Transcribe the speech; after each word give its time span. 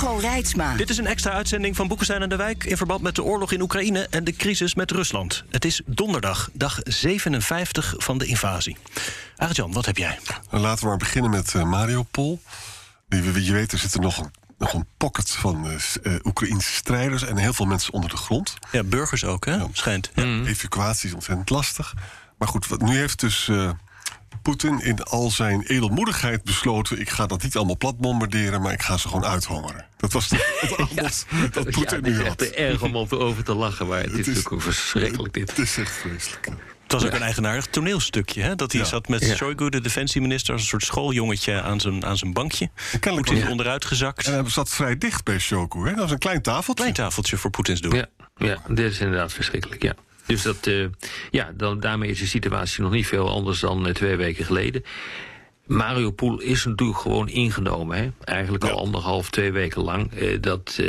Hugo 0.00 0.16
Reitsma. 0.16 0.74
Dit 0.74 0.90
is 0.90 0.98
een 0.98 1.06
extra 1.06 1.30
uitzending 1.30 1.76
van 1.76 1.88
Boekenstein 1.88 2.22
en 2.22 2.28
de 2.28 2.36
Wijk... 2.36 2.64
in 2.64 2.76
verband 2.76 3.02
met 3.02 3.14
de 3.14 3.22
oorlog 3.22 3.52
in 3.52 3.60
Oekraïne 3.60 4.06
en 4.10 4.24
de 4.24 4.32
crisis 4.32 4.74
met 4.74 4.90
Rusland. 4.90 5.44
Het 5.50 5.64
is 5.64 5.82
donderdag, 5.86 6.50
dag 6.52 6.80
57 6.84 7.94
van 7.96 8.18
de 8.18 8.26
invasie. 8.26 8.76
Arjan, 9.36 9.72
wat 9.72 9.86
heb 9.86 9.96
jij? 9.96 10.18
Laten 10.50 10.82
we 10.82 10.88
maar 10.88 10.98
beginnen 10.98 11.30
met 11.30 11.54
uh, 11.54 11.64
Mariupol. 11.64 12.42
Die, 13.08 13.44
je 13.44 13.52
weet, 13.52 13.72
er 13.72 13.78
zitten 13.78 14.00
nog 14.00 14.18
een, 14.18 14.30
nog 14.58 14.72
een 14.72 14.86
pocket 14.96 15.30
van 15.30 15.70
uh, 16.02 16.14
Oekraïnse 16.24 16.72
strijders... 16.72 17.22
en 17.22 17.36
heel 17.36 17.52
veel 17.52 17.66
mensen 17.66 17.92
onder 17.92 18.10
de 18.10 18.16
grond. 18.16 18.54
Ja, 18.70 18.82
burgers 18.82 19.24
ook, 19.24 19.44
hè? 19.44 19.54
Ja. 19.54 19.68
Schijnt. 19.72 20.10
Ja. 20.14 20.24
Mm. 20.24 20.46
Evacuatie 20.46 21.08
is 21.08 21.14
ontzettend 21.14 21.50
lastig. 21.50 21.94
Maar 22.36 22.48
goed, 22.48 22.66
wat, 22.66 22.80
nu 22.80 22.96
heeft 22.96 23.20
dus... 23.20 23.48
Uh, 23.48 23.70
Poetin 24.48 24.80
in 24.80 25.02
al 25.02 25.30
zijn 25.30 25.62
edelmoedigheid 25.62 26.44
besloten... 26.44 27.00
ik 27.00 27.10
ga 27.10 27.26
dat 27.26 27.42
niet 27.42 27.56
allemaal 27.56 27.76
plat 27.76 27.98
bombarderen, 27.98 28.60
maar 28.60 28.72
ik 28.72 28.82
ga 28.82 28.96
ze 28.96 29.08
gewoon 29.08 29.24
uithongeren. 29.24 29.86
Dat 29.96 30.12
was 30.12 30.28
de, 30.28 30.36
het 30.60 30.76
aanbod 30.78 31.26
ja, 31.30 31.48
dat 31.50 31.70
Poetin 31.70 32.04
ja, 32.04 32.08
nu 32.08 32.16
had. 32.16 32.40
Het 32.40 32.40
is 32.40 32.50
echt 32.50 32.56
erg 32.56 32.82
om 32.82 32.96
over 32.96 33.44
te 33.44 33.54
lachen, 33.54 33.86
maar 33.86 33.98
het, 33.98 34.06
het 34.06 34.18
is 34.18 34.26
natuurlijk 34.26 34.52
ook 34.52 34.62
verschrikkelijk 34.62 35.34
dit. 35.34 35.50
Het 35.50 35.58
is 35.58 35.76
echt 35.76 35.90
vreselijk. 35.90 36.46
Het 36.82 36.92
was 36.92 37.04
ook 37.04 37.12
een 37.12 37.22
eigenaardig 37.22 37.66
toneelstukje, 37.66 38.42
hè? 38.42 38.54
Dat 38.54 38.72
hij 38.72 38.84
zat 38.84 39.08
met 39.08 39.26
ja. 39.26 39.34
Shoigu, 39.34 39.68
de 39.68 39.80
defensieminister... 39.80 40.52
als 40.52 40.62
een 40.62 40.68
soort 40.68 40.84
schooljongetje 40.84 41.62
aan 41.62 41.80
zijn, 41.80 42.04
aan 42.04 42.16
zijn 42.16 42.32
bankje. 42.32 42.70
Poetin 43.00 43.36
ja. 43.36 43.50
onderuit 43.50 43.84
gezakt. 43.84 44.26
En 44.26 44.32
hij 44.32 44.50
zat 44.50 44.68
vrij 44.68 44.98
dicht 44.98 45.24
bij 45.24 45.38
Shoigu, 45.38 45.78
hè? 45.78 45.90
Dat 45.90 45.98
was 45.98 46.10
een 46.10 46.18
klein 46.18 46.42
tafeltje. 46.42 46.74
Klein 46.74 46.92
tafeltje 46.92 47.36
voor 47.36 47.50
Poetins 47.50 47.80
doen. 47.80 47.94
Ja, 47.94 48.06
ja 48.36 48.62
dit 48.68 48.92
is 48.92 49.00
inderdaad 49.00 49.32
verschrikkelijk, 49.32 49.82
ja. 49.82 49.94
Dus 50.28 50.42
dat, 50.42 50.66
uh, 50.66 50.86
ja, 51.30 51.52
dan, 51.56 51.80
daarmee 51.80 52.10
is 52.10 52.18
de 52.18 52.26
situatie 52.26 52.82
nog 52.82 52.92
niet 52.92 53.06
veel 53.06 53.30
anders 53.30 53.60
dan 53.60 53.86
uh, 53.86 53.92
twee 53.92 54.16
weken 54.16 54.44
geleden. 54.44 54.84
Mariupol 55.66 56.40
is 56.40 56.64
natuurlijk 56.64 56.98
gewoon 56.98 57.28
ingenomen. 57.28 57.98
Hè? 57.98 58.08
Eigenlijk 58.24 58.64
al 58.64 58.70
ja. 58.70 58.76
anderhalf, 58.76 59.30
twee 59.30 59.52
weken 59.52 59.82
lang. 59.82 60.20
Uh, 60.20 60.36
dat 60.40 60.82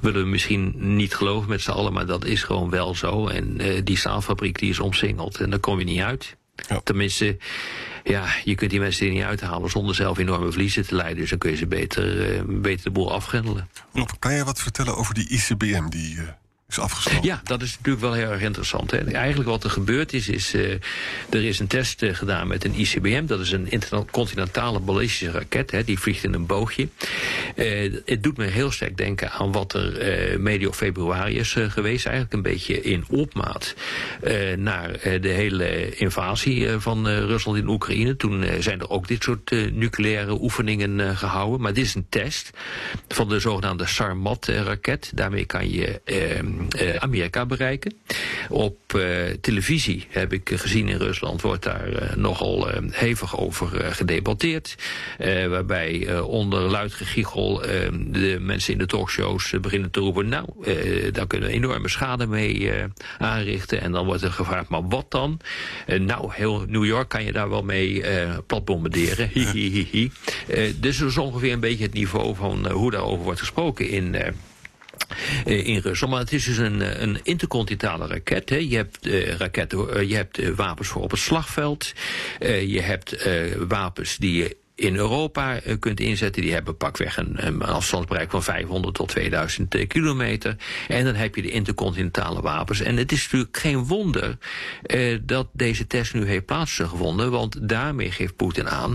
willen 0.00 0.22
we 0.22 0.28
misschien 0.28 0.74
niet 0.96 1.14
geloven 1.14 1.48
met 1.48 1.60
z'n 1.60 1.70
allen, 1.70 1.92
maar 1.92 2.06
dat 2.06 2.24
is 2.24 2.42
gewoon 2.42 2.70
wel 2.70 2.94
zo. 2.94 3.26
En 3.26 3.56
die 3.84 3.96
staalfabriek 3.96 4.58
die 4.58 4.70
is 4.70 4.80
omsingeld 4.80 5.40
en 5.40 5.50
daar 5.50 5.58
kom 5.58 5.78
je 5.78 5.84
niet 5.84 6.00
uit. 6.00 6.36
Ja. 6.68 6.80
Tenminste, 6.84 7.36
ja, 8.04 8.26
je 8.44 8.54
kunt 8.54 8.70
die 8.70 8.80
mensen 8.80 9.06
er 9.06 9.12
niet 9.12 9.22
uithalen 9.22 9.70
zonder 9.70 9.94
zelf 9.94 10.18
enorme 10.18 10.50
verliezen 10.50 10.86
te 10.86 10.94
leiden. 10.94 11.18
Dus 11.18 11.30
dan 11.30 11.38
kun 11.38 11.50
je 11.50 11.56
ze 11.56 11.66
beter, 11.66 12.42
beter 12.60 12.84
de 12.84 12.90
boel 12.90 13.12
afgrendelen. 13.12 13.68
Kan 14.18 14.34
je 14.34 14.44
wat 14.44 14.60
vertellen 14.60 14.96
over 14.96 15.14
die 15.14 15.28
ICBM 15.28 15.88
die 15.88 16.18
is 16.68 16.78
afgesloten. 16.78 17.24
Ja, 17.24 17.40
dat 17.44 17.62
is 17.62 17.70
natuurlijk 17.76 18.04
wel 18.04 18.12
heel 18.12 18.30
erg 18.30 18.40
interessant. 18.40 18.90
Hè. 18.90 18.98
Eigenlijk 18.98 19.48
wat 19.48 19.64
er 19.64 19.70
gebeurd 19.70 20.12
is, 20.12 20.28
is 20.28 20.54
uh, 20.54 20.72
er 21.30 21.44
is 21.44 21.58
een 21.58 21.66
test 21.66 22.02
uh, 22.02 22.14
gedaan 22.14 22.46
met 22.46 22.64
een 22.64 22.74
ICBM. 22.74 23.26
Dat 23.26 23.40
is 23.40 23.52
een 23.52 23.70
intercontinentale 23.70 24.78
ballistische 24.78 25.30
raket. 25.30 25.70
Hè. 25.70 25.84
Die 25.84 25.98
vliegt 25.98 26.24
in 26.24 26.34
een 26.34 26.46
boogje. 26.46 26.88
Uh, 27.56 28.00
het 28.04 28.22
doet 28.22 28.36
me 28.36 28.44
heel 28.44 28.70
sterk 28.70 28.96
denken 28.96 29.30
aan 29.30 29.52
wat 29.52 29.72
er 29.72 30.40
medio 30.40 30.72
februari 30.72 31.38
is 31.38 31.56
geweest. 31.58 32.06
Eigenlijk 32.06 32.34
een 32.34 32.52
beetje 32.52 32.82
in 32.82 33.04
opmaat 33.08 33.74
naar 34.56 34.92
de 35.20 35.28
hele 35.28 35.96
invasie 35.96 36.68
van 36.78 37.08
Rusland 37.08 37.58
in 37.58 37.68
Oekraïne. 37.68 38.16
Toen 38.16 38.44
zijn 38.58 38.80
er 38.80 38.90
ook 38.90 39.08
dit 39.08 39.22
soort 39.22 39.50
nucleaire 39.72 40.40
oefeningen 40.40 41.16
gehouden. 41.16 41.60
Maar 41.60 41.72
dit 41.72 41.84
is 41.84 41.94
een 41.94 42.06
test 42.08 42.50
van 43.08 43.28
de 43.28 43.40
zogenaamde 43.40 43.86
Sarmat-raket. 43.86 45.12
Daarmee 45.14 45.44
kan 45.44 45.70
je 45.70 46.00
uh, 46.04 46.57
Amerika 46.98 47.46
bereiken. 47.46 47.92
Op 48.48 48.78
uh, 48.96 49.02
televisie 49.40 50.06
heb 50.08 50.32
ik 50.32 50.50
gezien 50.54 50.88
in 50.88 50.96
Rusland 50.96 51.42
wordt 51.42 51.62
daar 51.62 51.88
uh, 51.88 52.14
nogal 52.14 52.68
hevig 52.90 53.38
over 53.38 53.94
gedebatteerd. 53.94 54.74
waarbij 55.48 56.20
onder 56.20 56.60
luid 56.60 56.92
gegiegel 56.92 57.60
de 57.96 58.36
mensen 58.40 58.72
in 58.72 58.78
de 58.78 58.86
talkshows 58.86 59.54
beginnen 59.60 59.90
te 59.90 60.00
roepen... 60.00 60.28
nou, 60.28 60.46
daar 61.12 61.26
kunnen 61.26 61.48
we 61.48 61.54
enorme 61.54 61.88
schade 61.88 62.26
mee 62.26 62.72
aanrichten. 63.18 63.80
En 63.80 63.92
dan 63.92 64.06
wordt 64.06 64.22
er 64.22 64.32
gevraagd, 64.32 64.68
maar 64.68 64.88
wat 64.88 65.06
dan? 65.08 65.40
nou, 65.98 66.32
heel 66.32 66.64
New 66.68 66.84
York 66.84 67.08
kan 67.08 67.24
je 67.24 67.32
daar 67.32 67.48
wel 67.48 67.62
mee 67.62 68.02
hi, 69.32 69.86
hi. 69.90 70.10
dus 70.80 70.98
dat 70.98 71.08
is 71.08 71.18
ongeveer 71.18 71.52
een 71.52 71.60
beetje 71.60 71.84
het 71.84 71.94
niveau 71.94 72.34
van 72.34 72.70
hoe 72.70 72.90
daarover 72.90 73.24
wordt 73.24 73.40
gesproken 73.40 73.88
in 73.88 74.16
in 75.44 75.78
Rusland. 75.78 76.12
Maar 76.12 76.22
het 76.22 76.32
is 76.32 76.44
dus 76.44 76.56
een, 76.56 77.02
een 77.02 77.20
intercontinentale 77.22 78.06
raket. 78.06 78.50
Hè. 78.50 78.56
Je 78.56 78.76
hebt, 78.76 79.06
uh, 79.06 79.30
raketten, 79.30 80.08
je 80.08 80.14
hebt 80.14 80.54
wapens 80.54 80.88
voor 80.88 81.02
op 81.02 81.10
het 81.10 81.20
slagveld. 81.20 81.92
Je 82.66 82.80
hebt 82.80 83.28
wapens 83.68 84.16
die 84.16 84.36
je 84.36 84.56
in 84.78 84.96
Europa 84.96 85.60
kunt 85.78 86.00
inzetten. 86.00 86.42
Die 86.42 86.52
hebben 86.52 86.76
pakweg 86.76 87.16
een, 87.16 87.46
een 87.46 87.62
afstandsbereik 87.62 88.30
van 88.30 88.42
500 88.42 88.94
tot 88.94 89.08
2000 89.08 89.74
uh, 89.74 89.86
kilometer. 89.86 90.56
En 90.88 91.04
dan 91.04 91.14
heb 91.14 91.34
je 91.34 91.42
de 91.42 91.50
intercontinentale 91.50 92.40
wapens. 92.40 92.80
En 92.80 92.96
het 92.96 93.12
is 93.12 93.22
natuurlijk 93.22 93.56
geen 93.56 93.84
wonder 93.84 94.38
uh, 94.86 95.18
dat 95.22 95.48
deze 95.52 95.86
test 95.86 96.14
nu 96.14 96.26
heeft 96.26 96.44
plaatsgevonden. 96.44 97.30
Want 97.30 97.68
daarmee 97.68 98.10
geeft 98.10 98.36
Poetin 98.36 98.68
aan... 98.68 98.94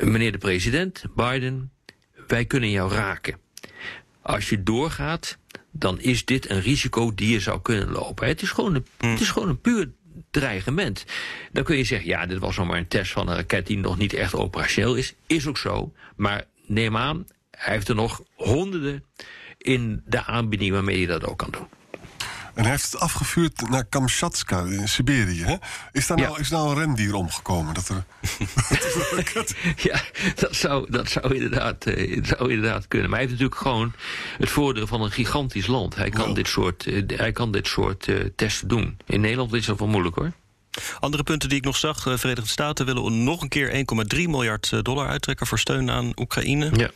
meneer 0.00 0.32
de 0.32 0.38
president, 0.38 1.04
Biden, 1.14 1.70
wij 2.26 2.44
kunnen 2.44 2.70
jou 2.70 2.92
raken. 2.92 3.36
Als 4.22 4.48
je 4.48 4.62
doorgaat, 4.62 5.38
dan 5.70 6.00
is 6.00 6.24
dit 6.24 6.50
een 6.50 6.60
risico 6.60 7.14
die 7.14 7.32
je 7.32 7.40
zou 7.40 7.60
kunnen 7.60 7.90
lopen. 7.90 8.26
Het 8.26 8.42
is 8.42 8.50
gewoon 8.50 8.74
een, 8.74 8.86
mm. 9.00 9.10
het 9.10 9.20
is 9.20 9.30
gewoon 9.30 9.48
een 9.48 9.60
puur 9.60 9.90
dreigement. 10.30 11.04
Dan 11.52 11.64
kun 11.64 11.76
je 11.76 11.84
zeggen, 11.84 12.08
ja, 12.08 12.26
dit 12.26 12.38
was 12.38 12.56
nog 12.56 12.66
maar 12.66 12.78
een 12.78 12.88
test 12.88 13.12
van 13.12 13.28
een 13.28 13.36
raket 13.36 13.66
die 13.66 13.78
nog 13.78 13.98
niet 13.98 14.12
echt 14.12 14.34
operationeel 14.34 14.94
is. 14.94 15.14
Is 15.26 15.46
ook 15.46 15.58
zo. 15.58 15.92
Maar 16.16 16.44
neem 16.66 16.96
aan, 16.96 17.26
hij 17.50 17.74
heeft 17.74 17.88
er 17.88 17.94
nog 17.94 18.22
honderden 18.34 19.04
in 19.58 20.02
de 20.06 20.24
aanbieding 20.24 20.72
waarmee 20.72 21.00
je 21.00 21.06
dat 21.06 21.26
ook 21.26 21.38
kan 21.38 21.50
doen. 21.50 21.66
En 22.54 22.62
hij 22.62 22.70
heeft 22.70 22.92
het 22.92 23.00
afgevuurd 23.00 23.70
naar 23.70 23.84
Kamchatka 23.84 24.64
in 24.64 24.88
Siberië. 24.88 25.42
Hè? 25.44 25.56
Is 25.92 26.06
daar 26.06 26.16
nou, 26.16 26.32
ja. 26.32 26.38
is 26.38 26.50
nou 26.50 26.70
een 26.70 26.78
rendier 26.78 27.14
omgekomen? 27.14 27.74
Dat 27.74 27.88
er, 27.88 28.04
ja, 29.88 30.00
dat 30.34 30.54
zou, 30.54 30.90
dat 30.90 31.08
zou, 31.08 31.34
inderdaad, 31.34 31.86
uh, 31.86 32.24
zou 32.24 32.50
inderdaad 32.50 32.88
kunnen. 32.88 33.10
Maar 33.10 33.18
hij 33.18 33.28
heeft 33.28 33.40
natuurlijk 33.40 33.68
gewoon 33.68 33.92
het 34.38 34.50
voordeel 34.50 34.86
van 34.86 35.02
een 35.02 35.10
gigantisch 35.10 35.66
land. 35.66 35.94
Hij 35.94 36.10
kan, 36.10 36.26
wow. 36.26 36.34
dit, 36.34 36.48
soort, 36.48 36.86
uh, 36.86 37.02
hij 37.06 37.32
kan 37.32 37.52
dit 37.52 37.66
soort 37.66 38.06
uh, 38.06 38.24
testen 38.36 38.68
doen. 38.68 38.96
In 39.06 39.20
Nederland 39.20 39.52
is 39.52 39.66
dat 39.66 39.78
wel 39.78 39.88
moeilijk 39.88 40.16
hoor. 40.16 40.32
Andere 41.00 41.22
punten 41.22 41.48
die 41.48 41.58
ik 41.58 41.64
nog 41.64 41.76
zag. 41.76 42.02
De 42.02 42.18
Verenigde 42.18 42.50
Staten 42.50 42.86
willen 42.86 43.24
nog 43.24 43.42
een 43.42 43.48
keer 43.48 43.86
1,3 44.14 44.20
miljard 44.22 44.84
dollar 44.84 45.08
uittrekken 45.08 45.46
voor 45.46 45.58
steun 45.58 45.90
aan 45.90 46.12
Oekraïne. 46.16 46.70
Ja. 46.72 46.90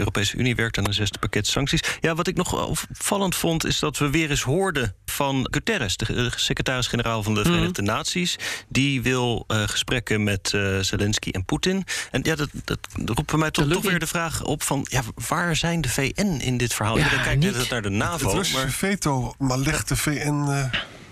Europese 0.00 0.36
Unie 0.36 0.54
werkt 0.54 0.78
aan 0.78 0.86
een 0.86 0.94
zesde 0.94 1.18
pakket 1.18 1.46
sancties. 1.46 1.80
Ja, 2.00 2.14
wat 2.14 2.26
ik 2.26 2.36
nog 2.36 2.68
opvallend 2.68 3.34
vond, 3.34 3.64
is 3.64 3.78
dat 3.78 3.98
we 3.98 4.10
weer 4.10 4.30
eens 4.30 4.42
hoorden 4.42 4.94
van 5.04 5.48
Guterres, 5.50 5.96
de 5.96 6.30
secretaris-generaal 6.36 7.22
van 7.22 7.34
de 7.34 7.42
Verenigde 7.42 7.80
mm. 7.80 7.86
Naties. 7.86 8.36
Die 8.68 9.02
wil 9.02 9.44
uh, 9.48 9.62
gesprekken 9.66 10.24
met 10.24 10.52
uh, 10.54 10.78
Zelensky 10.78 11.30
en 11.30 11.44
Poetin. 11.44 11.84
En 12.10 12.20
ja, 12.22 12.34
dat, 12.34 12.48
dat 12.64 12.78
roept 12.94 13.30
bij 13.30 13.38
mij 13.38 13.50
toch, 13.50 13.68
toch 13.68 13.82
weer 13.82 13.98
de 13.98 14.06
vraag 14.06 14.42
op 14.44 14.62
van... 14.62 14.86
Ja, 14.90 15.02
waar 15.28 15.56
zijn 15.56 15.80
de 15.80 15.88
VN 15.88 16.38
in 16.40 16.56
dit 16.56 16.74
verhaal? 16.74 16.96
Ja, 16.96 17.04
Iedereen 17.04 17.24
kijkt 17.24 17.58
net 17.58 17.70
naar 17.70 17.82
de 17.82 17.88
NAVO. 17.88 18.12
Het, 18.12 18.22
het 18.22 18.32
Russische 18.32 18.62
maar... 18.62 18.70
veto, 18.70 19.34
maar 19.38 19.58
legt 19.58 19.88
de 19.88 19.96
VN... 19.96 20.44
Uh... 20.48 20.64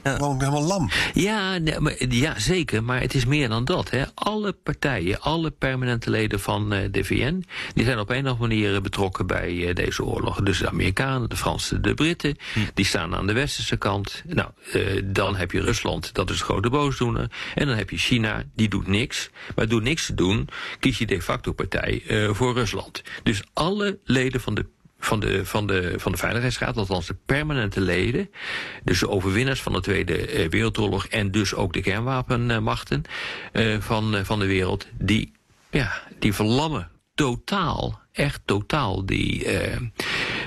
Ja. 0.05 0.15
Gewoon 0.15 0.39
helemaal 0.39 0.63
lam. 0.63 0.91
Ja, 1.15 1.59
nee, 1.59 1.81
maar, 1.81 2.05
ja, 2.09 2.39
zeker. 2.39 2.85
Maar 2.85 3.01
het 3.01 3.15
is 3.15 3.25
meer 3.25 3.49
dan 3.49 3.65
dat. 3.65 3.91
Hè. 3.91 4.05
Alle 4.15 4.53
partijen, 4.53 5.21
alle 5.21 5.51
permanente 5.51 6.11
leden 6.11 6.41
van 6.41 6.73
uh, 6.73 6.79
de 6.91 7.05
VN... 7.05 7.45
die 7.75 7.85
zijn 7.85 7.99
op 7.99 8.11
een 8.11 8.27
of 8.27 8.31
andere 8.31 8.49
manier 8.49 8.81
betrokken 8.83 9.27
bij 9.27 9.53
uh, 9.53 9.75
deze 9.75 10.05
oorlog. 10.05 10.41
Dus 10.41 10.59
de 10.59 10.69
Amerikanen, 10.69 11.29
de 11.29 11.37
Fransen, 11.37 11.83
de 11.83 11.95
Britten... 11.95 12.37
Hm. 12.53 12.61
die 12.75 12.85
staan 12.85 13.15
aan 13.15 13.27
de 13.27 13.33
westerse 13.33 13.77
kant. 13.77 14.23
Nou, 14.27 14.49
uh, 14.75 15.03
dan 15.05 15.37
heb 15.37 15.51
je 15.51 15.61
Rusland, 15.61 16.15
dat 16.15 16.31
is 16.31 16.39
de 16.39 16.45
grote 16.45 16.71
boosdoener. 16.71 17.31
En 17.55 17.67
dan 17.67 17.77
heb 17.77 17.91
je 17.91 17.97
China, 17.97 18.45
die 18.55 18.69
doet 18.69 18.87
niks. 18.87 19.31
Maar 19.55 19.69
door 19.69 19.83
niks 19.83 20.07
te 20.07 20.15
doen, 20.15 20.49
kies 20.79 20.99
je 20.99 21.07
de 21.07 21.23
facto 21.23 21.53
partij 21.53 22.03
voor 22.33 22.55
Rusland. 22.55 23.03
Dus 23.23 23.43
alle 23.53 23.99
leden 24.05 24.41
van 24.41 24.55
de 24.55 24.67
van 24.99 25.21
de, 25.21 25.47
van, 25.47 25.67
de, 25.67 25.95
van 25.97 26.13
de 26.13 26.19
Veiligheidsraad, 26.19 26.77
althans 26.77 27.07
de 27.07 27.17
permanente 27.27 27.81
leden, 27.81 28.31
dus 28.85 29.01
de 29.01 29.09
overwinnaars 29.09 29.63
van 29.63 29.73
de 29.73 29.81
Tweede 29.81 30.45
uh, 30.45 30.51
Wereldoorlog 30.51 31.07
en 31.07 31.31
dus 31.31 31.55
ook 31.55 31.73
de 31.73 31.81
kernwapenmachten 31.81 33.03
uh, 33.53 33.81
van, 33.81 34.15
uh, 34.15 34.21
van 34.25 34.39
de 34.39 34.47
wereld, 34.47 34.87
die, 34.99 35.33
ja, 35.71 36.03
die 36.19 36.35
verlammen 36.35 36.91
totaal, 37.19 38.01
echt 38.13 38.41
totaal 38.45 39.07
die, 39.07 39.45
eh, 39.45 39.77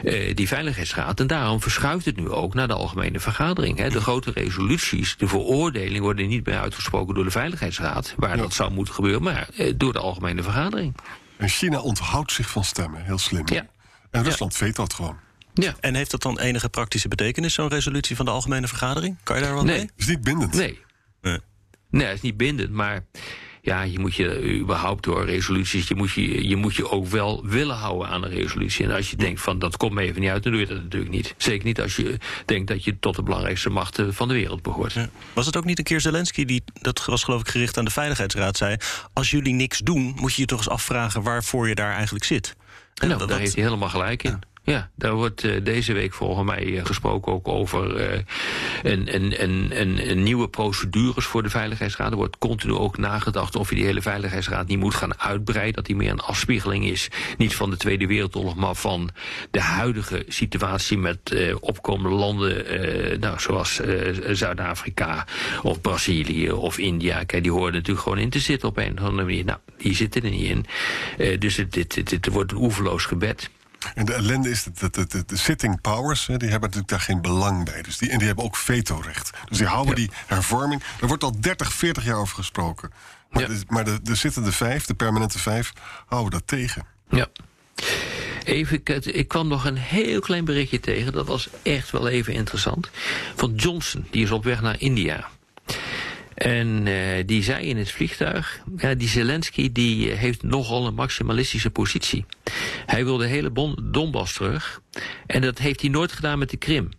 eh, 0.03 0.35
die 0.35 0.47
Veiligheidsraad. 0.47 1.19
En 1.19 1.27
daarom 1.27 1.61
verschuift 1.61 2.05
het 2.05 2.15
nu 2.15 2.29
ook 2.29 2.53
naar 2.53 2.67
de 2.67 2.73
Algemene 2.73 3.19
Vergadering. 3.19 3.77
Hè. 3.77 3.89
De 3.89 4.01
grote 4.01 4.31
resoluties, 4.31 5.17
de 5.17 5.27
veroordelingen 5.27 6.01
worden 6.01 6.27
niet 6.27 6.45
meer 6.45 6.59
uitgesproken 6.59 7.15
door 7.15 7.23
de 7.23 7.31
Veiligheidsraad, 7.31 8.13
waar 8.17 8.37
dat 8.37 8.53
zou 8.53 8.71
moeten 8.71 8.93
gebeuren, 8.93 9.23
maar 9.23 9.49
eh, 9.55 9.73
door 9.75 9.93
de 9.93 9.99
Algemene 9.99 10.43
Vergadering. 10.43 10.95
En 11.37 11.49
China 11.49 11.79
onthoudt 11.79 12.31
zich 12.31 12.49
van 12.49 12.63
stemmen, 12.63 13.03
heel 13.03 13.17
slim. 13.17 13.43
Ja. 13.45 13.65
En 14.11 14.23
Rusland 14.23 14.57
weet 14.57 14.75
dat 14.75 14.93
gewoon. 14.93 15.17
Ja. 15.53 15.75
En 15.79 15.95
heeft 15.95 16.11
dat 16.11 16.21
dan 16.21 16.39
enige 16.39 16.69
praktische 16.69 17.07
betekenis, 17.07 17.53
zo'n 17.53 17.67
resolutie 17.67 18.15
van 18.15 18.25
de 18.25 18.31
Algemene 18.31 18.67
Vergadering? 18.67 19.17
Kan 19.23 19.35
je 19.35 19.41
daar 19.43 19.53
wat 19.53 19.63
Nee. 19.63 19.75
mee? 19.75 19.85
Het 19.85 19.93
is 19.95 20.07
niet 20.07 20.21
bindend. 20.21 20.53
Nee. 20.53 20.79
Nee. 21.21 21.39
Nee, 21.89 22.05
het 22.05 22.15
is 22.15 22.21
niet 22.21 22.37
bindend, 22.37 22.71
maar 22.71 23.05
ja, 23.61 23.81
je 23.81 23.99
moet 23.99 24.15
je 24.15 24.57
überhaupt 24.59 25.03
door 25.03 25.25
resoluties, 25.25 25.87
je 25.87 25.95
moet 25.95 26.11
je, 26.11 26.47
je 26.47 26.55
moet 26.55 26.75
je 26.75 26.89
ook 26.89 27.07
wel 27.07 27.45
willen 27.45 27.75
houden 27.75 28.07
aan 28.07 28.23
een 28.23 28.29
resolutie. 28.29 28.85
En 28.85 28.91
als 28.91 29.09
je 29.09 29.15
denkt 29.15 29.41
van 29.41 29.59
dat 29.59 29.77
komt 29.77 29.93
me 29.93 30.01
even 30.01 30.21
niet 30.21 30.29
uit, 30.29 30.43
dan 30.43 30.51
doe 30.51 30.61
je 30.61 30.67
dat 30.67 30.83
natuurlijk 30.83 31.11
niet. 31.11 31.33
Zeker 31.37 31.65
niet 31.65 31.81
als 31.81 31.95
je 31.95 32.17
denkt 32.45 32.67
dat 32.67 32.83
je 32.83 32.99
tot 32.99 33.15
de 33.15 33.23
belangrijkste 33.23 33.69
machten 33.69 34.13
van 34.13 34.27
de 34.27 34.33
wereld 34.33 34.61
behoort. 34.61 34.93
Ja. 34.93 35.09
Was 35.33 35.45
het 35.45 35.57
ook 35.57 35.65
niet 35.65 35.77
een 35.77 35.83
keer 35.83 36.01
Zelensky 36.01 36.45
die, 36.45 36.63
dat 36.73 37.05
was 37.05 37.23
geloof 37.23 37.41
ik 37.41 37.47
gericht 37.47 37.77
aan 37.77 37.85
de 37.85 37.91
Veiligheidsraad, 37.91 38.57
zei... 38.57 38.77
als 39.13 39.31
jullie 39.31 39.53
niks 39.53 39.79
doen, 39.79 40.13
moet 40.15 40.33
je 40.33 40.41
je 40.41 40.47
toch 40.47 40.57
eens 40.59 40.69
afvragen 40.69 41.21
waarvoor 41.21 41.67
je 41.67 41.75
daar 41.75 41.93
eigenlijk 41.93 42.25
zit. 42.25 42.55
En 42.95 43.07
nou, 43.07 43.19
dat- 43.19 43.29
daar 43.29 43.39
heeft 43.39 43.55
hij 43.55 43.63
helemaal 43.63 43.89
gelijk 43.89 44.23
in. 44.23 44.39
Ja, 44.63 44.89
daar 44.95 45.13
wordt 45.13 45.43
eh, 45.43 45.63
deze 45.63 45.93
week 45.93 46.13
volgens 46.13 46.45
mij 46.47 46.77
eh, 46.77 46.85
gesproken 46.85 47.31
ook 47.31 47.47
over 47.47 47.95
eh, 47.95 48.19
een, 48.83 49.15
een, 49.15 49.43
een, 49.43 50.09
een, 50.09 50.23
nieuwe 50.23 50.49
procedures 50.49 51.25
voor 51.25 51.43
de 51.43 51.49
Veiligheidsraad. 51.49 52.11
Er 52.11 52.17
wordt 52.17 52.37
continu 52.37 52.73
ook 52.73 52.97
nagedacht 52.97 53.55
of 53.55 53.69
je 53.69 53.75
die 53.75 53.85
hele 53.85 54.01
Veiligheidsraad 54.01 54.67
niet 54.67 54.79
moet 54.79 54.95
gaan 54.95 55.19
uitbreiden. 55.19 55.73
Dat 55.73 55.85
die 55.85 55.95
meer 55.95 56.11
een 56.11 56.19
afspiegeling 56.19 56.85
is, 56.85 57.07
niet 57.37 57.55
van 57.55 57.69
de 57.69 57.77
Tweede 57.77 58.07
Wereldoorlog, 58.07 58.55
maar 58.55 58.75
van 58.75 59.09
de 59.51 59.61
huidige 59.61 60.25
situatie 60.27 60.97
met 60.97 61.35
opkomende 61.59 62.15
landen, 62.15 63.19
nou, 63.19 63.39
zoals 63.39 63.79
Zuid-Afrika 64.31 65.25
of 65.61 65.81
Brazilië 65.81 66.51
of 66.51 66.77
India. 66.77 67.23
Kijk, 67.23 67.43
die 67.43 67.51
horen 67.51 67.73
natuurlijk 67.73 68.01
gewoon 68.01 68.17
in 68.17 68.29
te 68.29 68.39
zitten 68.39 68.69
op 68.69 68.77
een 68.77 68.97
of 68.97 69.05
andere 69.05 69.27
manier. 69.27 69.45
Nou, 69.45 69.59
die 69.77 69.95
zitten 69.95 70.23
er 70.23 70.29
niet 70.29 70.49
in. 70.49 70.65
Dus 71.39 71.55
het, 71.55 71.73
dit 72.09 72.27
wordt 72.27 72.51
een 72.51 72.57
oeverloos 72.57 73.05
gebed. 73.05 73.49
En 73.95 74.05
de 74.05 74.13
ellende 74.13 74.49
is 74.49 74.63
dat, 74.79 74.93
dat 74.95 75.11
de 75.29 75.37
sitting 75.37 75.81
powers, 75.81 76.27
hè, 76.27 76.37
die 76.37 76.49
hebben 76.49 76.69
natuurlijk 76.69 76.87
daar 76.89 76.99
geen 77.07 77.21
belang 77.21 77.65
bij. 77.65 77.81
Dus 77.81 77.97
die, 77.97 78.09
en 78.09 78.17
die 78.17 78.27
hebben 78.27 78.45
ook 78.45 78.55
vetorecht. 78.57 79.29
Dus 79.49 79.57
die 79.57 79.67
houden 79.67 79.89
Ja. 79.89 79.95
die 80.07 80.09
hervorming. 80.27 80.83
Er 81.01 81.07
wordt 81.07 81.23
al 81.23 81.39
30, 81.41 81.73
40 81.73 82.03
jaar 82.05 82.15
over 82.17 82.35
gesproken. 82.35 82.91
Maar, 83.29 83.41
Ja. 83.41 83.47
de, 83.47 83.59
maar 83.67 83.85
de, 83.85 84.01
de 84.01 84.15
zittende 84.15 84.51
vijf, 84.51 84.85
de 84.85 84.93
permanente 84.93 85.39
vijf, 85.39 85.73
houden 86.05 86.31
dat 86.31 86.47
tegen. 86.47 86.85
Ja. 87.09 87.27
Even, 88.43 88.77
ik, 88.83 88.89
ik 89.05 89.27
kwam 89.27 89.47
nog 89.47 89.65
een 89.65 89.77
heel 89.77 90.19
klein 90.19 90.45
berichtje 90.45 90.79
tegen. 90.79 91.11
Dat 91.13 91.27
was 91.27 91.47
echt 91.63 91.91
wel 91.91 92.07
even 92.07 92.33
interessant. 92.33 92.89
Van 93.35 93.55
Johnson, 93.55 94.05
die 94.11 94.23
is 94.23 94.31
op 94.31 94.43
weg 94.43 94.61
naar 94.61 94.79
India. 94.79 95.27
En 96.35 96.87
eh, 96.87 97.23
die 97.25 97.43
zei 97.43 97.65
in 97.65 97.77
het 97.77 97.91
vliegtuig... 97.91 98.61
Ja, 98.77 98.93
die 98.93 99.07
Zelensky 99.07 99.71
die 99.71 100.11
eh, 100.11 100.17
heeft 100.17 100.43
nogal 100.43 100.87
een 100.87 100.93
maximalistische 100.93 101.69
positie. 101.69 102.25
Hij 102.85 103.03
wil 103.05 103.17
de 103.17 103.25
hele 103.27 103.49
Bon- 103.49 103.77
Donbass 103.83 104.33
terug. 104.33 104.81
En 105.27 105.41
dat 105.41 105.57
heeft 105.57 105.81
hij 105.81 105.89
nooit 105.89 106.11
gedaan 106.11 106.39
met 106.39 106.49
de 106.49 106.57
Krim. 106.57 106.89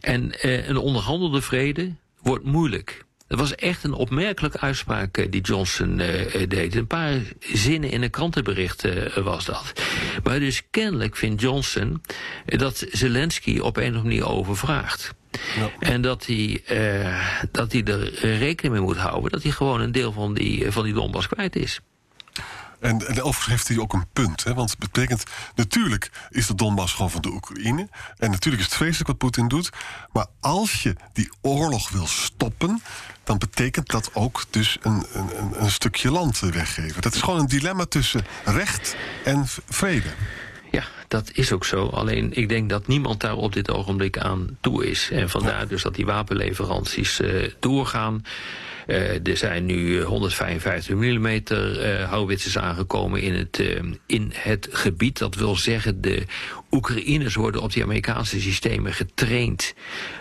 En 0.00 0.40
eh, 0.40 0.68
een 0.68 0.76
onderhandelde 0.76 1.42
vrede 1.42 1.94
wordt 2.22 2.44
moeilijk. 2.44 3.04
Dat 3.28 3.38
was 3.38 3.54
echt 3.54 3.84
een 3.84 3.92
opmerkelijke 3.92 4.60
uitspraak 4.60 5.16
eh, 5.16 5.26
die 5.30 5.40
Johnson 5.40 6.00
eh, 6.00 6.42
eh, 6.42 6.48
deed. 6.48 6.74
Een 6.74 6.86
paar 6.86 7.20
zinnen 7.40 7.90
in 7.90 8.02
een 8.02 8.10
krantenbericht 8.10 8.84
eh, 8.84 9.16
was 9.16 9.44
dat. 9.44 9.72
Maar 10.24 10.38
dus 10.38 10.62
kennelijk 10.70 11.16
vindt 11.16 11.40
Johnson 11.40 12.00
dat 12.46 12.86
Zelensky 12.90 13.58
op 13.58 13.76
een 13.76 13.82
of 13.82 13.86
andere 13.88 14.04
manier 14.04 14.26
overvraagt. 14.28 15.14
En 15.78 16.00
dat 16.02 16.26
hij, 16.26 16.62
eh, 16.66 17.30
dat 17.50 17.72
hij 17.72 17.84
er 17.84 18.10
rekening 18.38 18.74
mee 18.74 18.82
moet 18.84 18.96
houden 18.96 19.30
dat 19.30 19.42
hij 19.42 19.52
gewoon 19.52 19.80
een 19.80 19.92
deel 19.92 20.12
van 20.12 20.34
die, 20.34 20.70
van 20.70 20.84
die 20.84 20.92
Donbass 20.94 21.28
kwijt 21.28 21.56
is. 21.56 21.80
En, 22.84 23.06
en 23.06 23.22
overigens 23.22 23.46
heeft 23.46 23.68
hij 23.68 23.78
ook 23.78 23.92
een 23.92 24.06
punt. 24.12 24.44
Hè, 24.44 24.54
want 24.54 24.70
het 24.70 24.78
betekent, 24.78 25.22
natuurlijk 25.54 26.10
is 26.30 26.46
de 26.46 26.54
Donbass 26.54 26.92
gewoon 26.94 27.10
van 27.10 27.22
de 27.22 27.28
Oekraïne. 27.30 27.88
En 28.18 28.30
natuurlijk 28.30 28.62
is 28.62 28.68
het 28.68 28.78
vreselijk 28.78 29.08
wat 29.08 29.18
Poetin 29.18 29.48
doet. 29.48 29.70
Maar 30.12 30.26
als 30.40 30.82
je 30.82 30.96
die 31.12 31.32
oorlog 31.40 31.90
wil 31.90 32.06
stoppen... 32.06 32.82
dan 33.24 33.38
betekent 33.38 33.88
dat 33.88 34.10
ook 34.14 34.44
dus 34.50 34.78
een, 34.82 35.04
een, 35.12 35.62
een- 35.62 35.70
stukje 35.70 36.10
land 36.10 36.38
weggeven. 36.38 37.02
Dat 37.02 37.14
is 37.14 37.22
gewoon 37.22 37.40
een 37.40 37.46
dilemma 37.48 37.84
tussen 37.84 38.26
recht 38.44 38.96
en 39.24 39.46
vrede. 39.68 40.08
Ja, 40.70 40.84
dat 41.08 41.30
is 41.32 41.52
ook 41.52 41.64
zo. 41.64 41.86
Alleen 41.86 42.32
ik 42.32 42.48
denk 42.48 42.70
dat 42.70 42.86
niemand 42.86 43.20
daar 43.20 43.36
op 43.36 43.52
dit 43.52 43.70
ogenblik 43.70 44.18
aan 44.18 44.56
toe 44.60 44.90
is. 44.90 45.10
En 45.10 45.30
vandaar 45.30 45.68
dus 45.68 45.82
dat 45.82 45.94
die 45.94 46.06
wapenleveranties 46.06 47.20
eh, 47.20 47.50
doorgaan. 47.60 48.22
Eh, 48.86 49.26
er 49.26 49.36
zijn 49.36 49.64
nu 49.64 50.02
155 50.02 50.94
mm 50.94 51.42
houwitsers 52.08 52.58
aangekomen 52.58 53.20
in 53.20 53.34
het, 53.34 53.60
eh, 53.60 53.82
in 54.06 54.32
het 54.34 54.68
gebied. 54.70 55.18
Dat 55.18 55.34
wil 55.34 55.56
zeggen, 55.56 56.00
de 56.00 56.22
Oekraïners 56.70 57.34
worden 57.34 57.62
op 57.62 57.72
die 57.72 57.82
Amerikaanse 57.82 58.40
systemen 58.40 58.92
getraind 58.92 59.74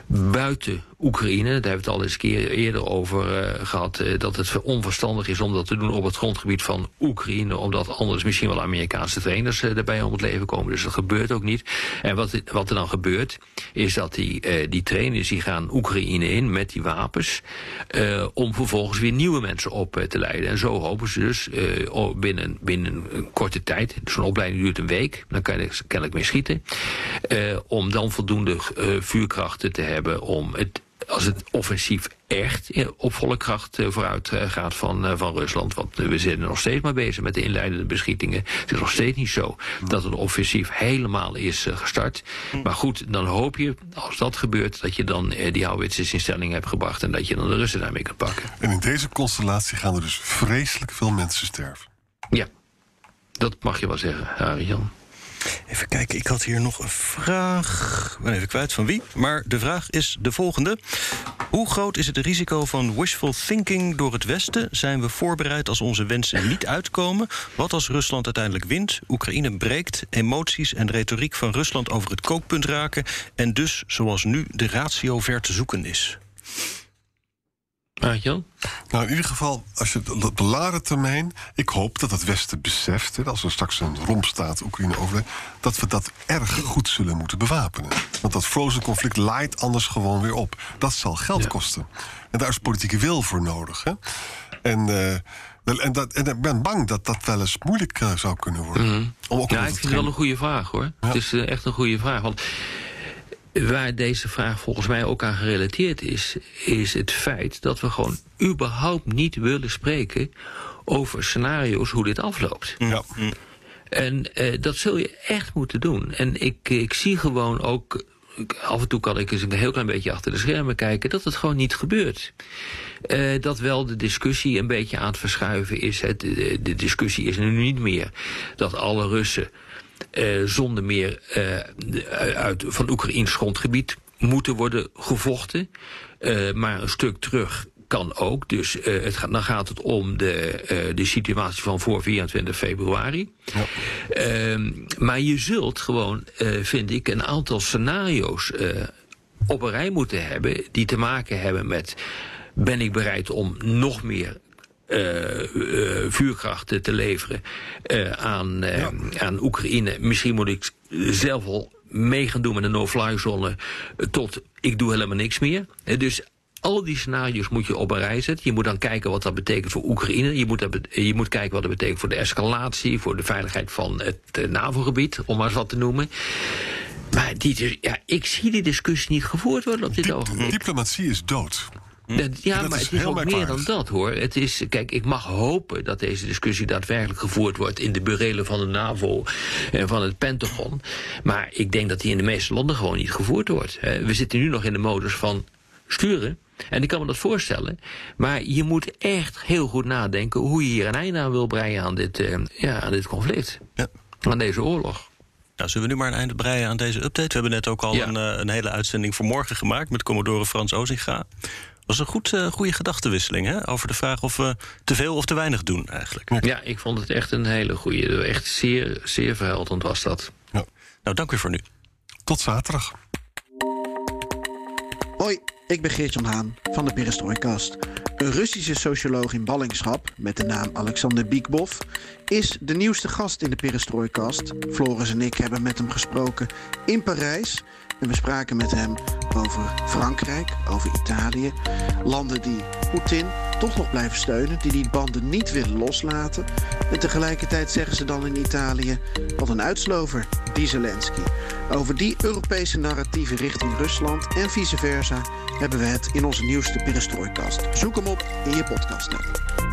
buiten 0.07 0.83
Oekraïne. 0.99 1.43
Daar 1.43 1.53
hebben 1.53 1.71
we 1.71 1.77
het 1.77 1.87
al 1.87 2.03
eens 2.03 2.13
een 2.13 2.19
keer 2.19 2.49
eerder 2.51 2.85
over 2.85 3.43
eh, 3.43 3.65
gehad. 3.65 3.99
eh, 3.99 4.19
dat 4.19 4.35
het 4.35 4.61
onverstandig 4.61 5.27
is 5.27 5.41
om 5.41 5.53
dat 5.53 5.65
te 5.67 5.77
doen 5.77 5.91
op 5.91 6.03
het 6.03 6.15
grondgebied 6.15 6.61
van 6.61 6.89
Oekraïne. 6.99 7.57
Omdat 7.57 7.89
anders 7.97 8.23
misschien 8.23 8.47
wel 8.49 8.61
Amerikaanse 8.61 9.21
trainers 9.21 9.63
erbij 9.63 10.01
om 10.01 10.11
het 10.11 10.21
leven 10.21 10.45
komen. 10.45 10.71
Dus 10.71 10.83
dat 10.83 10.93
gebeurt 10.93 11.31
ook 11.31 11.43
niet. 11.43 11.63
En 12.01 12.15
wat, 12.15 12.41
wat 12.51 12.69
er 12.69 12.75
dan 12.75 12.87
gebeurt, 12.89 13.37
is 13.73 13.93
dat 13.93 14.13
die, 14.13 14.67
die 14.69 14.83
trainers 14.83 15.27
die 15.27 15.41
gaan 15.41 15.73
Oekraïne 15.73 16.31
in 16.31 16.51
met 16.51 16.69
die 16.69 16.81
wapens. 16.81 17.41
eh, 17.87 18.27
vervolgens 18.53 18.99
weer 18.99 19.11
nieuwe 19.11 19.41
mensen 19.41 19.71
op 19.71 19.97
eh, 19.97 20.03
te 20.03 20.19
leiden. 20.19 20.49
En 20.49 20.57
zo 20.57 20.79
hopen 20.79 21.07
ze 21.07 21.19
dus 21.19 21.49
eh, 21.49 21.93
oh, 21.93 22.15
binnen, 22.15 22.57
binnen 22.61 23.05
een 23.11 23.31
korte 23.31 23.63
tijd. 23.63 23.95
Zo'n 24.05 24.23
opleiding 24.23 24.61
duurt 24.61 24.77
een 24.77 24.87
week. 24.87 25.25
Dan 25.29 25.41
kan 25.41 25.59
er 25.59 25.81
kennelijk 25.87 26.13
mee 26.13 26.23
schieten. 26.23 26.63
eh, 27.21 27.57
om 27.67 27.91
dan 27.91 28.11
voldoende 28.11 28.57
vuurkrachten 28.99 29.71
te 29.71 29.81
hebben 29.81 30.21
om 30.21 30.53
het 30.53 30.81
als 31.13 31.23
het 31.23 31.43
offensief 31.51 32.07
echt 32.27 32.69
eh, 32.69 32.87
op 32.97 33.13
volle 33.13 33.37
kracht 33.37 33.79
eh, 33.79 33.87
vooruit 33.89 34.29
eh, 34.29 34.49
gaat 34.49 34.73
van, 34.73 35.17
van 35.17 35.33
Rusland. 35.33 35.73
Want 35.73 35.95
we 35.95 36.17
zijn 36.17 36.39
nog 36.39 36.59
steeds 36.59 36.81
maar 36.81 36.93
bezig 36.93 37.23
met 37.23 37.33
de 37.33 37.41
inleidende 37.41 37.85
beschietingen. 37.85 38.43
Het 38.45 38.71
is 38.71 38.79
nog 38.79 38.91
steeds 38.91 39.17
niet 39.17 39.29
zo 39.29 39.55
dat 39.85 40.03
het 40.03 40.13
offensief 40.13 40.69
helemaal 40.71 41.35
is 41.35 41.67
gestart. 41.73 42.23
Maar 42.63 42.73
goed, 42.73 43.13
dan 43.13 43.25
hoop 43.25 43.57
je, 43.57 43.75
als 43.93 44.17
dat 44.17 44.37
gebeurt, 44.37 44.81
dat 44.81 44.95
je 44.95 45.03
dan 45.03 45.33
die 45.51 45.65
houwitsers 45.65 46.13
in 46.13 46.19
stelling 46.19 46.53
hebt 46.53 46.67
gebracht. 46.67 47.03
En 47.03 47.11
dat 47.11 47.27
je 47.27 47.35
dan 47.35 47.47
de 47.47 47.55
Russen 47.55 47.79
daarmee 47.79 48.03
kunt 48.03 48.17
pakken. 48.17 48.43
En 48.59 48.71
in 48.71 48.79
deze 48.79 49.09
constellatie 49.09 49.77
gaan 49.77 49.95
er 49.95 50.01
dus 50.01 50.15
vreselijk 50.15 50.91
veel 50.91 51.11
mensen 51.11 51.45
sterven. 51.45 51.87
Ja, 52.29 52.47
dat 53.31 53.55
mag 53.61 53.79
je 53.79 53.87
wel 53.87 53.97
zeggen, 53.97 54.25
Harry-Jan. 54.35 54.89
Even 55.67 55.87
kijken, 55.87 56.17
ik 56.17 56.27
had 56.27 56.43
hier 56.43 56.61
nog 56.61 56.79
een 56.79 56.89
vraag. 56.89 58.11
Ik 58.17 58.23
ben 58.23 58.33
even 58.33 58.47
kwijt 58.47 58.73
van 58.73 58.85
wie. 58.85 59.01
Maar 59.15 59.43
de 59.45 59.59
vraag 59.59 59.89
is 59.89 60.17
de 60.19 60.31
volgende. 60.31 60.77
Hoe 61.49 61.69
groot 61.69 61.97
is 61.97 62.07
het 62.07 62.17
risico 62.17 62.65
van 62.65 62.95
wishful 62.95 63.33
thinking 63.45 63.95
door 63.95 64.13
het 64.13 64.23
Westen? 64.23 64.67
Zijn 64.71 65.01
we 65.01 65.09
voorbereid 65.09 65.69
als 65.69 65.81
onze 65.81 66.05
wensen 66.05 66.47
niet 66.47 66.65
uitkomen? 66.65 67.27
Wat 67.55 67.73
als 67.73 67.87
Rusland 67.87 68.25
uiteindelijk 68.25 68.65
wint, 68.65 68.99
Oekraïne 69.07 69.57
breekt... 69.57 70.05
emoties 70.09 70.73
en 70.73 70.91
retoriek 70.91 71.35
van 71.35 71.51
Rusland 71.51 71.89
over 71.89 72.09
het 72.09 72.21
kookpunt 72.21 72.65
raken... 72.65 73.03
en 73.35 73.53
dus, 73.53 73.83
zoals 73.87 74.23
nu, 74.23 74.45
de 74.49 74.67
ratio 74.67 75.19
ver 75.19 75.41
te 75.41 75.53
zoeken 75.53 75.85
is? 75.85 76.17
Nou, 78.89 79.03
in 79.03 79.09
ieder 79.09 79.25
geval, 79.25 79.63
als 79.75 79.93
je 79.93 79.99
het 79.99 80.23
op 80.23 80.37
de 80.37 80.43
lange 80.43 80.81
termijn... 80.81 81.31
ik 81.55 81.69
hoop 81.69 81.99
dat 81.99 82.11
het 82.11 82.23
Westen 82.23 82.61
beseft, 82.61 83.15
hè, 83.15 83.23
als 83.23 83.43
er 83.43 83.51
straks 83.51 83.79
een 83.79 83.97
rompstaat 84.05 84.61
Oekraïne 84.61 84.97
overleeft... 84.97 85.29
dat 85.59 85.77
we 85.79 85.87
dat 85.87 86.11
erg 86.25 86.59
goed 86.59 86.89
zullen 86.89 87.17
moeten 87.17 87.37
bewapenen. 87.37 87.89
Want 88.21 88.33
dat 88.33 88.45
frozen 88.45 88.81
conflict 88.81 89.17
laait 89.17 89.61
anders 89.61 89.87
gewoon 89.87 90.21
weer 90.21 90.33
op. 90.33 90.61
Dat 90.77 90.93
zal 90.93 91.15
geld 91.15 91.41
Ja. 91.43 91.47
kosten. 91.47 91.87
En 92.31 92.39
daar 92.39 92.49
is 92.49 92.57
politieke 92.57 92.97
wil 92.97 93.21
voor 93.21 93.41
nodig. 93.41 93.83
Hè? 93.83 93.91
En, 94.61 94.89
eh, 94.89 95.13
en, 95.85 95.91
dat, 95.91 96.13
en 96.13 96.25
ik 96.25 96.41
ben 96.41 96.61
bang 96.61 96.87
dat 96.87 97.05
dat 97.05 97.25
wel 97.25 97.39
eens 97.39 97.57
moeilijk 97.59 97.99
eh, 97.99 98.15
zou 98.15 98.35
kunnen 98.35 98.63
worden. 98.63 99.15
Om 99.27 99.39
ook 99.39 99.51
Ja, 99.51 99.59
ik 99.59 99.65
vind 99.65 99.83
het 99.83 99.91
wel 99.93 100.05
een 100.05 100.11
goede 100.13 100.37
vraag 100.37 100.69
hoor. 100.71 100.91
Het 100.99 101.15
is 101.15 101.33
eh, 101.33 101.49
echt 101.49 101.65
een 101.65 101.73
goede 101.73 101.99
vraag. 101.99 102.21
Want 102.21 102.41
waar 103.53 103.95
deze 103.95 104.27
vraag 104.27 104.59
volgens 104.59 104.87
mij 104.87 105.03
ook 105.03 105.23
aan 105.23 105.35
gerelateerd 105.35 106.01
is, 106.01 106.35
is 106.65 106.93
het 106.93 107.11
feit 107.11 107.61
dat 107.61 107.79
we 107.79 107.89
gewoon 107.89 108.17
überhaupt 108.41 109.13
niet 109.13 109.35
willen 109.35 109.69
spreken 109.69 110.31
over 110.85 111.23
scenario's 111.23 111.89
hoe 111.89 112.03
dit 112.03 112.19
afloopt. 112.19 112.75
Ja. 112.77 113.03
En 113.89 114.33
eh, 114.33 114.61
dat 114.61 114.75
zul 114.75 114.97
je 114.97 115.17
echt 115.27 115.53
moeten 115.53 115.79
doen. 115.79 116.13
En 116.13 116.41
ik, 116.41 116.69
ik 116.69 116.93
zie 116.93 117.17
gewoon 117.17 117.61
ook 117.61 118.03
af 118.61 118.81
en 118.81 118.87
toe 118.87 118.99
kan 118.99 119.19
ik 119.19 119.31
eens 119.31 119.41
een 119.41 119.51
heel 119.51 119.71
klein 119.71 119.87
beetje 119.87 120.11
achter 120.11 120.31
de 120.31 120.37
schermen 120.37 120.75
kijken, 120.75 121.09
dat 121.09 121.23
het 121.23 121.35
gewoon 121.35 121.55
niet 121.55 121.75
gebeurt. 121.75 122.33
Uh, 123.07 123.41
dat 123.41 123.59
wel 123.59 123.85
de 123.85 123.95
discussie 123.95 124.59
een 124.59 124.67
beetje 124.67 124.97
aan 124.97 125.07
het 125.07 125.17
verschuiven 125.17 125.79
is. 125.79 126.01
Het, 126.01 126.19
de, 126.19 126.57
de 126.61 126.75
discussie 126.75 127.25
is 127.25 127.37
nu 127.37 127.51
niet 127.51 127.79
meer 127.79 128.09
dat 128.55 128.75
alle 128.75 129.07
Russen 129.07 129.49
zonder 130.45 130.83
meer 130.83 131.19
uh, 131.37 131.59
uit, 132.35 132.63
van 132.67 132.89
Oekraïns 132.89 133.35
grondgebied 133.35 133.97
moeten 134.17 134.53
worden 134.53 134.87
gevochten. 134.93 135.69
maar 136.53 136.81
een 136.81 136.89
stuk 136.89 137.17
terug 137.17 137.65
kan 137.93 138.15
ook. 138.15 138.49
Dus 138.49 138.75
uh, 138.75 139.03
het 139.03 139.17
gaat, 139.17 139.31
dan 139.31 139.43
gaat 139.43 139.69
het 139.69 139.81
om 139.81 140.17
de, 140.17 140.63
uh, 140.71 140.95
de 140.95 141.05
situatie 141.05 141.63
van 141.63 141.79
voor 141.79 142.01
24 142.01 142.57
februari. 142.57 143.31
Ja. 143.53 143.65
Uh, 144.55 144.71
maar 144.97 145.19
je 145.19 145.37
zult 145.37 145.79
gewoon, 145.79 146.23
vind 146.61 146.91
ik, 146.91 147.07
een 147.07 147.23
aantal 147.23 147.59
scenario's 147.59 148.51
op 149.47 149.61
een 149.61 149.69
rij 149.69 149.89
moeten 149.89 150.27
hebben... 150.27 150.63
die 150.71 150.85
te 150.85 150.97
maken 150.97 151.41
hebben 151.41 151.67
met... 151.67 151.95
ben 152.53 152.81
ik 152.81 152.91
bereid 152.91 153.29
om 153.29 153.55
nog 153.63 154.03
meer 154.03 154.37
vuurkrachten 156.09 156.81
te 156.81 156.91
leveren 156.91 157.41
aan, 158.17 158.57
ja. 158.61 158.91
aan 159.17 159.43
Oekraïne. 159.43 159.97
Misschien 159.99 160.35
moet 160.35 160.47
ik 160.47 160.71
zelf 161.11 161.45
al 161.45 161.71
mee 161.89 162.27
gaan 162.29 162.41
doen 162.41 162.55
met 162.55 162.63
een 162.63 162.71
no-fly 162.71 163.17
zone... 163.17 163.55
tot 164.11 164.41
ik 164.59 164.79
doe 164.79 164.91
helemaal 164.91 165.15
niks 165.15 165.39
meer. 165.39 165.65
Dus 165.97 166.21
al 166.59 166.83
die 166.83 166.97
scenario's 166.97 167.49
moet 167.49 167.65
je 167.65 167.77
op 167.77 167.91
een 167.91 167.97
rij 167.97 168.21
zetten. 168.21 168.45
Je 168.45 168.51
moet 168.51 168.63
dan 168.63 168.77
kijken 168.77 169.11
wat 169.11 169.23
dat 169.23 169.33
betekent 169.33 169.71
voor 169.71 169.83
Oekraïne. 169.83 170.37
Je 170.37 170.45
moet, 170.45 170.59
dat 170.59 170.77
je 170.89 171.13
moet 171.13 171.27
kijken 171.27 171.51
wat 171.51 171.61
dat 171.61 171.71
betekent 171.71 171.99
voor 171.99 172.09
de 172.09 172.15
escalatie... 172.15 172.99
voor 172.99 173.15
de 173.17 173.23
veiligheid 173.23 173.71
van 173.71 174.01
het 174.01 174.49
NAVO-gebied, 174.49 175.19
om 175.25 175.37
maar 175.37 175.45
eens 175.45 175.55
wat 175.55 175.69
te 175.69 175.77
noemen. 175.77 176.09
Maar 177.13 177.33
die, 177.37 177.77
ja, 177.81 177.97
ik 178.05 178.25
zie 178.25 178.51
die 178.51 178.63
discussie 178.63 179.11
niet 179.11 179.25
gevoerd 179.25 179.63
worden 179.63 179.85
op 179.85 179.95
dit 179.95 180.03
Dip 180.03 180.13
ogenblik. 180.13 180.51
Diplomatie 180.51 181.09
is 181.09 181.23
dood. 181.25 181.69
Dat, 182.05 182.43
ja, 182.43 182.61
maar 182.61 182.79
is 182.79 182.89
het 182.89 182.99
is 182.99 183.05
ook 183.05 183.25
meer 183.25 183.45
dan 183.45 183.63
dat 183.63 183.87
hoor. 183.87 184.11
Het 184.11 184.35
is, 184.35 184.63
kijk, 184.69 184.91
ik 184.91 185.05
mag 185.05 185.23
hopen 185.23 185.83
dat 185.83 185.99
deze 185.99 186.25
discussie 186.25 186.65
daadwerkelijk 186.65 187.19
gevoerd 187.19 187.57
wordt 187.57 187.79
in 187.79 187.91
de 187.91 188.01
burelen 188.01 188.45
van 188.45 188.59
de 188.59 188.65
NAVO 188.65 189.23
en 189.71 189.87
van 189.87 190.01
het 190.01 190.17
Pentagon. 190.17 190.81
Maar 191.23 191.47
ik 191.51 191.71
denk 191.71 191.89
dat 191.89 192.01
die 192.01 192.11
in 192.11 192.17
de 192.17 192.23
meeste 192.23 192.53
landen 192.53 192.75
gewoon 192.75 192.97
niet 192.97 193.11
gevoerd 193.11 193.47
wordt. 193.47 193.79
We 193.81 194.13
zitten 194.13 194.39
nu 194.39 194.49
nog 194.49 194.63
in 194.63 194.73
de 194.73 194.79
modus 194.79 195.13
van 195.13 195.45
sturen. 195.87 196.37
En 196.69 196.81
ik 196.81 196.87
kan 196.87 196.99
me 196.99 197.05
dat 197.05 197.17
voorstellen. 197.17 197.79
Maar 198.17 198.43
je 198.43 198.63
moet 198.63 198.97
echt 198.97 199.41
heel 199.41 199.67
goed 199.67 199.85
nadenken 199.85 200.39
hoe 200.39 200.63
je 200.63 200.69
hier 200.69 200.87
een 200.87 200.95
einde 200.95 201.19
aan 201.19 201.31
wil 201.31 201.47
breien 201.47 201.83
aan 201.83 201.95
dit, 201.95 202.19
eh, 202.19 202.37
ja, 202.57 202.79
aan 202.81 202.91
dit 202.91 203.07
conflict. 203.07 203.59
Ja. 203.75 203.87
Aan 204.21 204.37
deze 204.37 204.63
oorlog. 204.63 205.11
Nou, 205.55 205.69
zullen 205.69 205.87
we 205.87 205.93
nu 205.93 205.99
maar 205.99 206.11
een 206.11 206.17
einde 206.17 206.35
breien 206.35 206.67
aan 206.69 206.77
deze 206.77 206.97
update? 207.03 207.27
We 207.27 207.33
hebben 207.33 207.51
net 207.51 207.67
ook 207.67 207.81
al 207.83 207.95
Ja. 207.95 208.07
een, 208.07 208.17
eh, 208.17 208.39
een 208.39 208.49
hele 208.49 208.69
uitzending 208.69 209.15
voor 209.15 209.25
morgen 209.25 209.55
gemaakt 209.55 209.89
met 209.89 210.03
Commodore 210.03 210.45
Frans 210.45 210.73
Ozinga. 210.73 211.23
Was 211.85 211.99
een 211.99 212.05
goed, 212.05 212.33
eh, 212.33 212.51
goede 212.51 212.73
gedachtenwisseling 212.73 213.47
hè? 213.47 213.67
over 213.67 213.87
de 213.87 213.93
vraag 213.93 214.23
of 214.23 214.37
we 214.37 214.55
te 214.83 214.95
veel 214.95 215.15
of 215.15 215.25
te 215.25 215.33
weinig 215.33 215.63
doen 215.63 215.85
eigenlijk. 215.85 216.45
Ja, 216.45 216.61
ik 216.61 216.79
vond 216.79 216.99
het 216.99 217.09
echt 217.09 217.31
een 217.31 217.45
hele 217.45 217.75
goede. 217.75 218.23
Echt 218.23 218.45
zeer, 218.45 219.01
zeer 219.03 219.35
verhelderend 219.35 219.83
was 219.83 220.01
dat. 220.01 220.31
Nou, 221.03 221.15
dank 221.15 221.31
u 221.31 221.37
voor 221.37 221.49
nu. 221.49 221.59
Tot 222.23 222.39
zaterdag. 222.39 222.93
Hoi, 225.17 225.39
ik 225.67 225.81
ben 225.81 225.91
Geert-Jan 225.91 226.25
Haan 226.25 226.55
van 226.71 226.85
de 226.85 226.93
Perestrooikast. 226.93 227.77
Een 228.15 228.31
Russische 228.31 228.73
socioloog 228.73 229.33
in 229.33 229.45
ballingschap 229.45 230.11
met 230.17 230.37
de 230.37 230.43
naam 230.43 230.69
Alexander 230.73 231.25
Biekbov 231.25 231.71
is 232.25 232.57
de 232.59 232.75
nieuwste 232.75 233.07
gast 233.07 233.41
in 233.41 233.49
de 233.49 233.55
Perestrooikast. 233.55 234.53
Floris 234.71 235.09
en 235.09 235.21
ik 235.21 235.33
hebben 235.33 235.61
met 235.61 235.77
hem 235.77 235.89
gesproken 235.89 236.47
in 236.85 237.03
Parijs. 237.03 237.63
En 237.99 238.07
we 238.07 238.15
spraken 238.15 238.57
met 238.57 238.71
hem 238.71 238.95
over 239.35 239.73
Frankrijk, 239.85 240.49
over 240.69 240.91
Italië. 241.01 241.53
Landen 242.03 242.41
die 242.41 242.59
Poetin 242.91 243.25
toch 243.59 243.77
nog 243.77 243.89
blijven 243.89 244.17
steunen, 244.17 244.59
die 244.61 244.71
die 244.71 244.89
banden 244.89 245.29
niet 245.29 245.51
willen 245.51 245.77
loslaten. 245.77 246.45
En 246.91 246.99
tegelijkertijd 246.99 247.71
zeggen 247.71 247.95
ze 247.95 248.05
dan 248.05 248.25
in 248.25 248.37
Italië: 248.37 248.99
wat 249.37 249.49
een 249.49 249.61
uitslover, 249.61 250.27
die 250.53 250.67
Zelensky. 250.67 251.21
Over 251.71 251.95
die 251.95 252.15
Europese 252.23 252.79
narratieven 252.79 253.37
richting 253.37 253.77
Rusland 253.77 254.27
en 254.35 254.49
vice 254.49 254.77
versa 254.77 255.21
hebben 255.59 255.79
we 255.79 255.85
het 255.85 256.09
in 256.13 256.25
onze 256.25 256.43
nieuwste 256.43 256.81
Perestrooikast. 256.83 257.61
Zoek 257.73 257.95
hem 257.95 258.07
op 258.07 258.25
in 258.45 258.55
je 258.55 258.63
podcast-app. 258.63 259.72